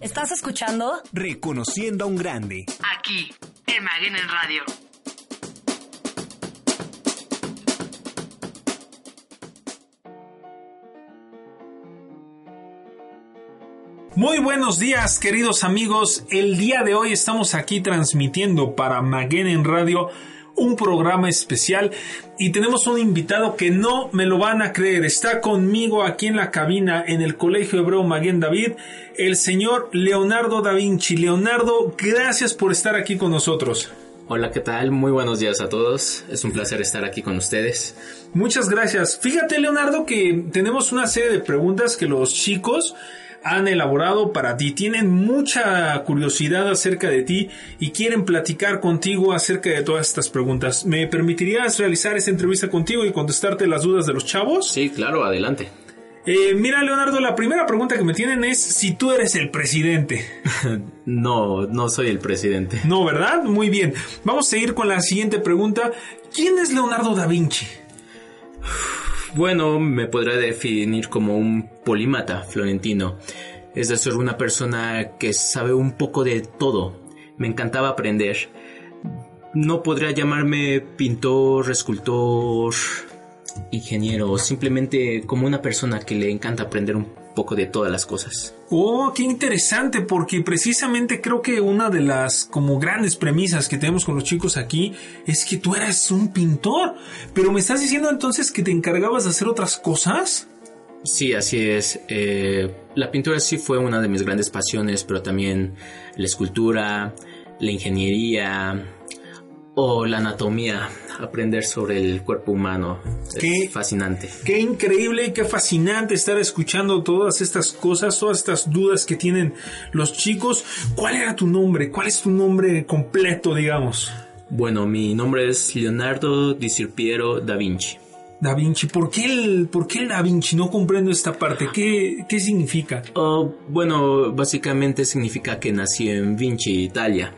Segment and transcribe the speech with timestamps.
[0.00, 0.94] ¿Estás escuchando?
[1.12, 2.64] Reconociendo a un grande.
[2.96, 3.30] Aquí,
[3.66, 4.62] en Maguen en Radio.
[14.16, 16.24] Muy buenos días, queridos amigos.
[16.30, 20.08] El día de hoy estamos aquí transmitiendo para Maguen en Radio
[20.56, 21.90] un programa especial
[22.38, 25.04] y tenemos un invitado que no me lo van a creer.
[25.04, 28.72] Está conmigo aquí en la cabina en el Colegio Hebreo Maguen David,
[29.16, 31.16] el señor Leonardo da Vinci.
[31.16, 33.90] Leonardo, gracias por estar aquí con nosotros.
[34.32, 34.92] Hola, ¿qué tal?
[34.92, 36.24] Muy buenos días a todos.
[36.30, 37.96] Es un placer estar aquí con ustedes.
[38.32, 39.18] Muchas gracias.
[39.20, 42.94] Fíjate, Leonardo, que tenemos una serie de preguntas que los chicos
[43.42, 44.72] han elaborado para ti.
[44.72, 50.84] Tienen mucha curiosidad acerca de ti y quieren platicar contigo acerca de todas estas preguntas.
[50.84, 54.70] ¿Me permitirías realizar esta entrevista contigo y contestarte las dudas de los chavos?
[54.70, 55.68] Sí, claro, adelante.
[56.26, 60.26] Eh, mira, Leonardo, la primera pregunta que me tienen es si tú eres el presidente.
[61.06, 62.80] no, no soy el presidente.
[62.84, 63.42] No, ¿verdad?
[63.42, 63.94] Muy bien.
[64.24, 65.92] Vamos a seguir con la siguiente pregunta.
[66.34, 67.66] ¿Quién es Leonardo da Vinci?
[69.34, 73.16] Bueno, me podrá definir como un polímata florentino.
[73.76, 76.96] Es decir, una persona que sabe un poco de todo.
[77.36, 78.48] Me encantaba aprender.
[79.54, 82.74] No podría llamarme pintor, escultor,
[83.70, 88.54] ingeniero, simplemente como una persona que le encanta aprender un poco de todas las cosas.
[88.70, 94.04] Oh, qué interesante, porque precisamente creo que una de las como grandes premisas que tenemos
[94.04, 94.94] con los chicos aquí
[95.26, 96.94] es que tú eras un pintor,
[97.34, 100.48] pero me estás diciendo entonces que te encargabas de hacer otras cosas.
[101.02, 102.00] Sí, así es.
[102.08, 105.74] Eh, la pintura sí fue una de mis grandes pasiones, pero también
[106.16, 107.14] la escultura,
[107.58, 108.84] la ingeniería
[109.82, 113.00] o la anatomía aprender sobre el cuerpo humano.
[113.38, 114.28] Qué es fascinante.
[114.44, 119.54] Qué increíble y qué fascinante estar escuchando todas estas cosas, todas estas dudas que tienen
[119.92, 120.64] los chicos.
[120.94, 121.90] ¿Cuál era tu nombre?
[121.90, 124.12] ¿Cuál es tu nombre completo, digamos?
[124.50, 127.96] Bueno, mi nombre es Leonardo Di Sirpiero da Vinci.
[128.40, 130.56] Da Vinci, ¿por qué el, por qué el Da Vinci?
[130.56, 131.68] No comprendo esta parte.
[131.72, 133.02] ¿Qué, qué significa?
[133.14, 137.34] Oh, bueno, básicamente significa que nací en Vinci, Italia.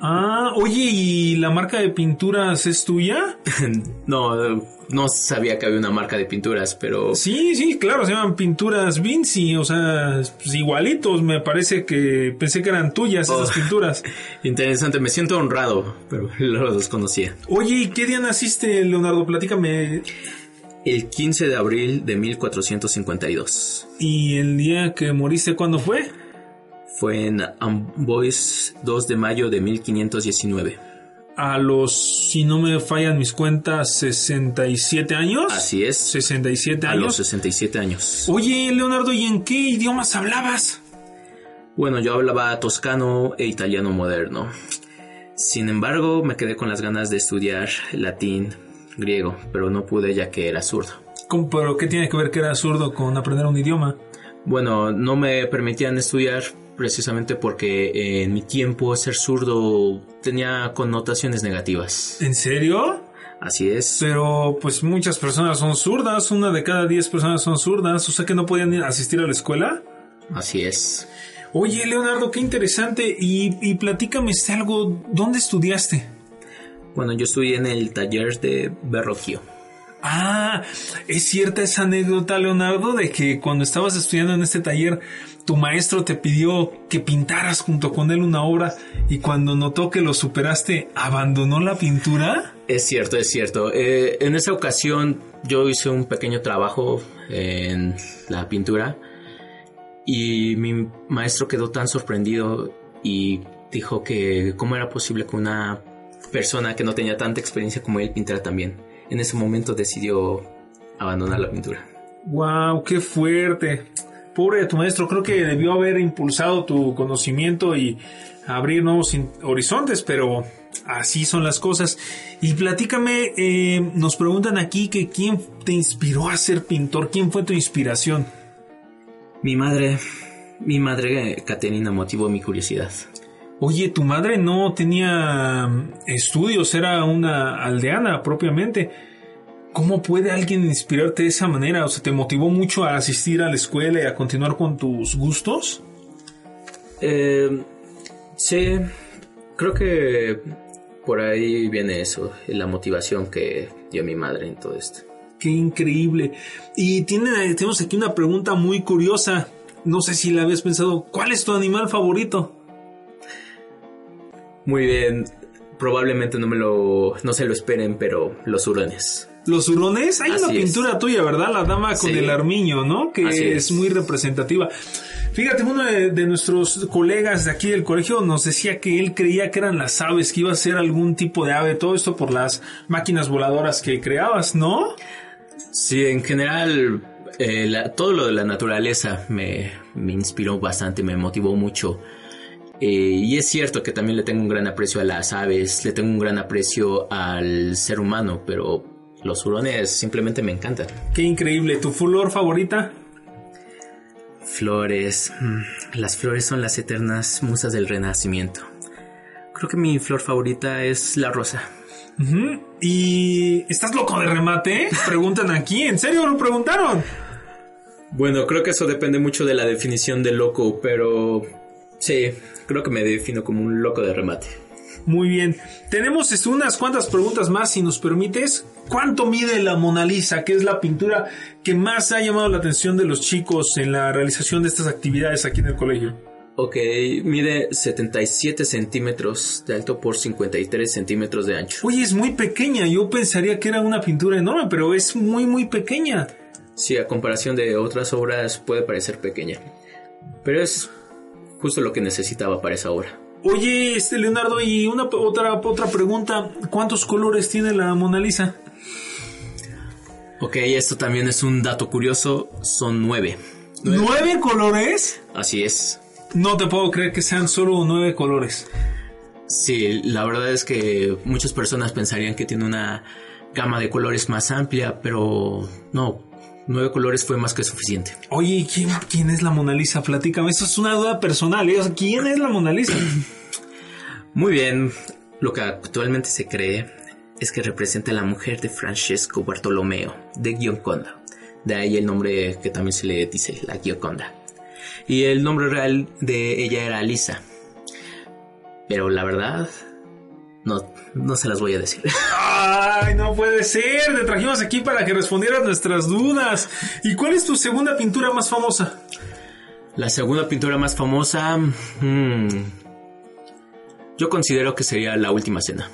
[0.00, 3.38] Ah, oye, ¿y la marca de pinturas es tuya?
[4.06, 7.14] no, no sabía que había una marca de pinturas, pero...
[7.14, 12.62] Sí, sí, claro, se llaman pinturas Vinci, o sea, pues igualitos, me parece que pensé
[12.62, 14.04] que eran tuyas esas oh, pinturas.
[14.42, 17.34] Interesante, me siento honrado, pero los desconocía.
[17.48, 19.24] Oye, ¿y qué día naciste, Leonardo?
[19.26, 20.02] Platícame.
[20.84, 23.88] El 15 de abril de 1452.
[23.98, 26.12] ¿Y el día que moriste cuándo fue?
[26.98, 30.78] Fue en Amboise 2 de mayo de 1519.
[31.36, 31.92] A los,
[32.30, 35.52] si no me fallan mis cuentas, 67 años.
[35.52, 35.98] Así es.
[35.98, 37.02] 67 años.
[37.02, 38.26] A los 67 años.
[38.30, 40.80] Oye, Leonardo, ¿y en qué idiomas hablabas?
[41.76, 44.48] Bueno, yo hablaba toscano e italiano moderno.
[45.34, 48.54] Sin embargo, me quedé con las ganas de estudiar latín,
[48.96, 50.92] griego, pero no pude ya que era zurdo.
[51.28, 53.96] ¿Cómo, ¿Pero qué tiene que ver que era zurdo con aprender un idioma?
[54.46, 56.42] Bueno, no me permitían estudiar
[56.76, 62.20] precisamente porque en mi tiempo ser zurdo tenía connotaciones negativas.
[62.20, 63.02] ¿En serio?
[63.40, 63.98] Así es.
[64.00, 68.24] Pero pues muchas personas son zurdas, una de cada diez personas son zurdas, o sea
[68.24, 69.82] que no podían asistir a la escuela.
[70.34, 71.08] Así es.
[71.52, 73.16] Oye, Leonardo, qué interesante.
[73.18, 76.06] Y, y platícame algo, ¿dónde estudiaste?
[76.94, 79.40] Bueno, yo estudié en el taller de Berroquio.
[80.08, 80.62] Ah,
[81.08, 85.00] es cierta esa anécdota, Leonardo, de que cuando estabas estudiando en este taller,
[85.44, 88.72] tu maestro te pidió que pintaras junto con él una obra
[89.08, 92.54] y cuando notó que lo superaste, abandonó la pintura.
[92.68, 93.72] Es cierto, es cierto.
[93.74, 97.96] Eh, en esa ocasión yo hice un pequeño trabajo en
[98.28, 98.96] la pintura
[100.06, 102.72] y mi maestro quedó tan sorprendido
[103.02, 103.40] y
[103.72, 105.82] dijo que cómo era posible que una
[106.30, 108.85] persona que no tenía tanta experiencia como él pintara también.
[109.10, 110.42] En ese momento decidió
[110.98, 111.86] abandonar la pintura.
[112.26, 112.82] ¡Wow!
[112.82, 113.86] ¡Qué fuerte!
[114.36, 117.96] pobre de tu maestro, creo que debió haber impulsado tu conocimiento y
[118.46, 120.44] abrir nuevos horizontes, pero
[120.84, 121.98] así son las cosas.
[122.42, 127.44] Y platícame, eh, nos preguntan aquí que quién te inspiró a ser pintor, quién fue
[127.44, 128.26] tu inspiración.
[129.42, 129.98] Mi madre,
[130.60, 132.90] mi madre Caterina motivó mi curiosidad.
[133.58, 135.66] Oye, tu madre no tenía
[136.06, 138.90] estudios, era una aldeana propiamente.
[139.72, 141.84] ¿Cómo puede alguien inspirarte de esa manera?
[141.84, 145.16] O sea, ¿te motivó mucho a asistir a la escuela y a continuar con tus
[145.16, 145.82] gustos?
[147.00, 147.62] Eh,
[148.36, 148.78] sí,
[149.56, 150.40] creo que
[151.04, 155.00] por ahí viene eso, la motivación que dio mi madre en todo esto.
[155.38, 156.32] Qué increíble.
[156.76, 159.48] Y tiene, tenemos aquí una pregunta muy curiosa.
[159.84, 162.55] no sé si la habías pensado, ¿cuál es tu animal favorito?
[164.66, 165.24] Muy bien,
[165.78, 169.28] probablemente no me lo, no se lo esperen, pero los hurones.
[169.46, 171.52] Los hurones, hay una pintura tuya, ¿verdad?
[171.52, 173.12] La dama con el armiño, ¿no?
[173.12, 173.70] Que es.
[173.70, 174.68] muy representativa.
[175.32, 179.60] Fíjate, uno de, nuestros colegas de aquí del colegio nos decía que él creía que
[179.60, 182.60] eran las aves, que iba a ser algún tipo de ave, todo esto por las
[182.88, 184.96] máquinas voladoras que creabas, ¿no?
[185.70, 187.02] Sí, en general,
[187.38, 192.00] eh, todo lo de la naturaleza me, me inspiró bastante, me motivó mucho.
[192.80, 195.92] Eh, y es cierto que también le tengo un gran aprecio a las aves, le
[195.92, 198.84] tengo un gran aprecio al ser humano, pero
[199.24, 200.86] los hurones simplemente me encantan.
[201.14, 201.76] Qué increíble.
[201.76, 202.92] ¿Tu flor favorita?
[204.42, 205.32] Flores.
[205.40, 205.62] Mm,
[205.94, 208.60] las flores son las eternas musas del renacimiento.
[209.54, 211.62] Creo que mi flor favorita es la rosa.
[212.80, 214.88] ¿Y estás loco de remate?
[215.06, 215.82] Preguntan aquí.
[215.82, 217.02] ¿En serio lo preguntaron?
[218.12, 221.42] Bueno, creo que eso depende mucho de la definición de loco, pero
[221.98, 222.30] sí,
[222.66, 224.46] creo que me defino como un loco de remate.
[225.06, 225.56] Muy bien.
[225.88, 228.66] Tenemos unas cuantas preguntas más, si nos permites.
[228.88, 231.26] ¿Cuánto mide la Mona Lisa, que es la pintura
[231.62, 235.44] que más ha llamado la atención de los chicos en la realización de estas actividades
[235.44, 236.16] aquí en el colegio?
[236.56, 236.76] Ok,
[237.22, 241.86] mide 77 centímetros de alto por 53 centímetros de ancho.
[241.86, 242.86] Oye, es muy pequeña.
[242.86, 246.26] Yo pensaría que era una pintura enorme, pero es muy, muy pequeña.
[246.74, 249.60] Sí, a comparación de otras obras puede parecer pequeña.
[250.42, 250.90] Pero es
[251.60, 253.18] justo lo que necesitaba para esa obra.
[253.44, 258.56] Oye, este Leonardo, y una otra, otra pregunta, ¿cuántos colores tiene la Mona Lisa?
[260.40, 263.38] Ok, esto también es un dato curioso, son nueve.
[263.84, 265.20] ¿Nueve, colores?
[265.34, 266.00] Así es.
[266.34, 268.68] No te puedo creer que sean solo nueve colores.
[269.46, 273.04] Sí, la verdad es que muchas personas pensarían que tiene una
[273.54, 276.22] gama de colores más amplia, pero no,
[276.66, 278.12] nueve colores fue más que suficiente.
[278.30, 280.02] Oye, ¿quién, quién es la Mona Lisa?
[280.02, 281.68] Platícame, eso es una duda personal.
[281.68, 281.76] ¿eh?
[281.96, 282.94] ¿Quién es la Mona Lisa?
[284.34, 284.92] Muy bien,
[285.40, 286.90] lo que actualmente se cree
[287.40, 291.22] es que representa a la mujer de Francesco Bartolomeo de Gioconda.
[291.64, 294.34] De ahí el nombre que también se le dice, la Gioconda.
[295.06, 297.42] Y el nombre real de ella era Lisa.
[298.88, 299.68] Pero la verdad,
[300.66, 300.84] no,
[301.14, 302.02] no se las voy a decir.
[302.36, 304.16] ¡Ay, no puede ser!
[304.18, 306.68] Te trajimos aquí para que respondieras nuestras dudas.
[307.04, 309.00] ¿Y cuál es tu segunda pintura más famosa?
[309.94, 311.56] La segunda pintura más famosa...
[311.56, 312.48] Hmm,
[314.18, 315.88] yo considero que sería La Última Cena.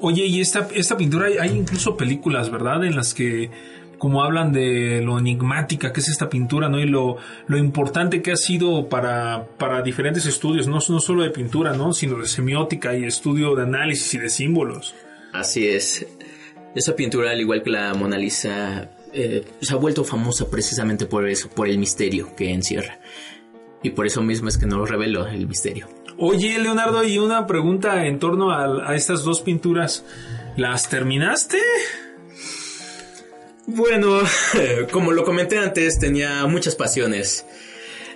[0.00, 2.84] Oye, y esta, esta pintura hay incluso películas, ¿verdad?
[2.84, 3.50] En las que
[3.98, 6.78] como hablan de lo enigmática que es esta pintura, ¿no?
[6.78, 7.16] Y lo,
[7.46, 11.92] lo importante que ha sido para, para diferentes estudios, no, no solo de pintura, ¿no?
[11.92, 14.94] Sino de semiótica y estudio de análisis y de símbolos.
[15.32, 16.06] Así es.
[16.74, 21.28] Esa pintura, al igual que la Mona Lisa, eh, se ha vuelto famosa precisamente por
[21.28, 23.00] eso, por el misterio que encierra.
[23.82, 25.88] Y por eso mismo es que no lo revelo el misterio.
[26.18, 30.04] Oye, Leonardo, y una pregunta en torno a, a estas dos pinturas.
[30.56, 31.58] ¿Las terminaste?
[33.70, 34.20] Bueno,
[34.92, 37.44] como lo comenté antes, tenía muchas pasiones.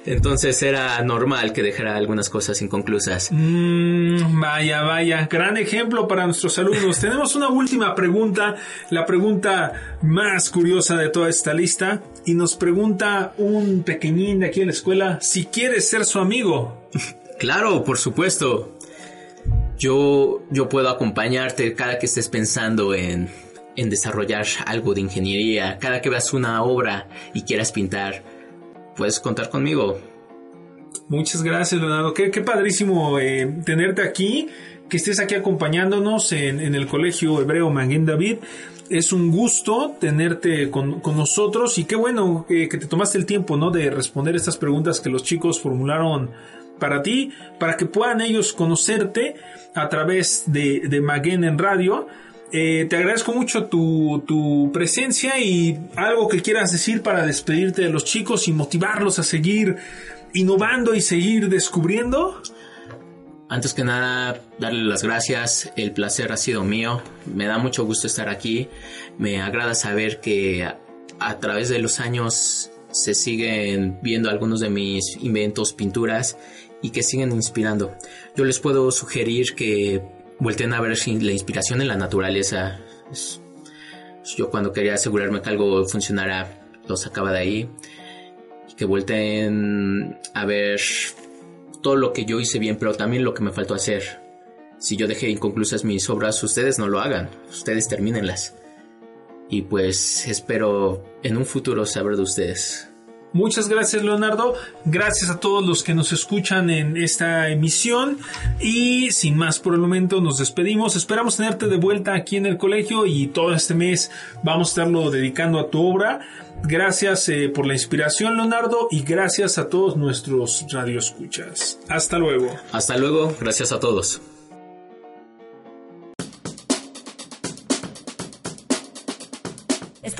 [0.06, 3.28] Entonces era normal que dejara algunas cosas inconclusas.
[3.30, 6.98] Mm, vaya, vaya, gran ejemplo para nuestros alumnos.
[7.00, 8.56] Tenemos una última pregunta,
[8.88, 12.02] la pregunta más curiosa de toda esta lista.
[12.24, 16.88] Y nos pregunta un pequeñín de aquí en la escuela si quieres ser su amigo.
[17.38, 18.78] Claro, por supuesto.
[19.76, 23.28] Yo, yo puedo acompañarte cada que estés pensando en
[23.76, 28.22] en desarrollar algo de ingeniería, cada que veas una obra y quieras pintar,
[28.96, 29.98] puedes contar conmigo.
[31.08, 32.14] Muchas gracias, Leonardo.
[32.14, 34.48] Qué, padrísimo eh, tenerte aquí,
[34.88, 38.36] que estés aquí acompañándonos en, el Colegio Hebreo Maguen David.
[38.88, 43.70] Es un gusto tenerte con, nosotros y qué bueno que, te tomaste el tiempo ¿no?
[43.70, 46.30] de responder estas preguntas que los chicos formularon
[46.78, 49.36] para ti, para que puedan ellos conocerte
[49.74, 52.06] a través de, de Maguen en radio
[52.52, 58.04] eh, te agradezco mucho tu, presencia y algo que quieras decir para despedirte de los
[58.04, 59.76] chicos y motivarlos a seguir
[60.34, 62.42] innovando y seguir descubriendo.
[63.48, 65.72] Antes que nada, darle las gracias.
[65.76, 67.02] El placer ha sido mío.
[67.26, 68.68] Me da mucho gusto estar aquí.
[69.18, 70.70] Me agrada saber que
[71.18, 76.36] a través de los años se siguen viendo algunos de mis inventos, pinturas
[76.82, 77.96] y que siguen inspirando.
[78.36, 80.02] Yo les puedo sugerir que
[80.42, 82.80] volteen a ver la inspiración en la naturaleza.
[84.36, 87.70] yo cuando quería asegurarme que algo funcionara, lo sacaba de ahí.
[88.68, 90.80] Y que volteen a ver
[91.80, 94.20] todo lo que yo hice bien, pero también lo que me faltó hacer.
[94.78, 98.56] Si yo dejé inconclusas mis obras, ustedes no lo hagan, ustedes termínenlas.
[99.48, 102.91] Y pues espero en un futuro saber de ustedes.
[103.32, 108.18] Muchas gracias Leonardo, gracias a todos los que nos escuchan en esta emisión
[108.60, 110.96] y sin más por el momento nos despedimos.
[110.96, 114.10] Esperamos tenerte de vuelta aquí en el colegio y todo este mes
[114.42, 116.20] vamos a estarlo dedicando a tu obra.
[116.64, 121.78] Gracias eh, por la inspiración Leonardo y gracias a todos nuestros radioescuchas.
[121.88, 122.54] Hasta luego.
[122.70, 124.20] Hasta luego, gracias a todos.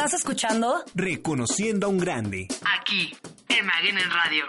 [0.05, 0.85] ¿Estás escuchando?
[0.97, 2.49] Reconociendo a un grande.
[2.77, 3.15] Aquí,
[3.49, 4.45] en Maguen en Radio.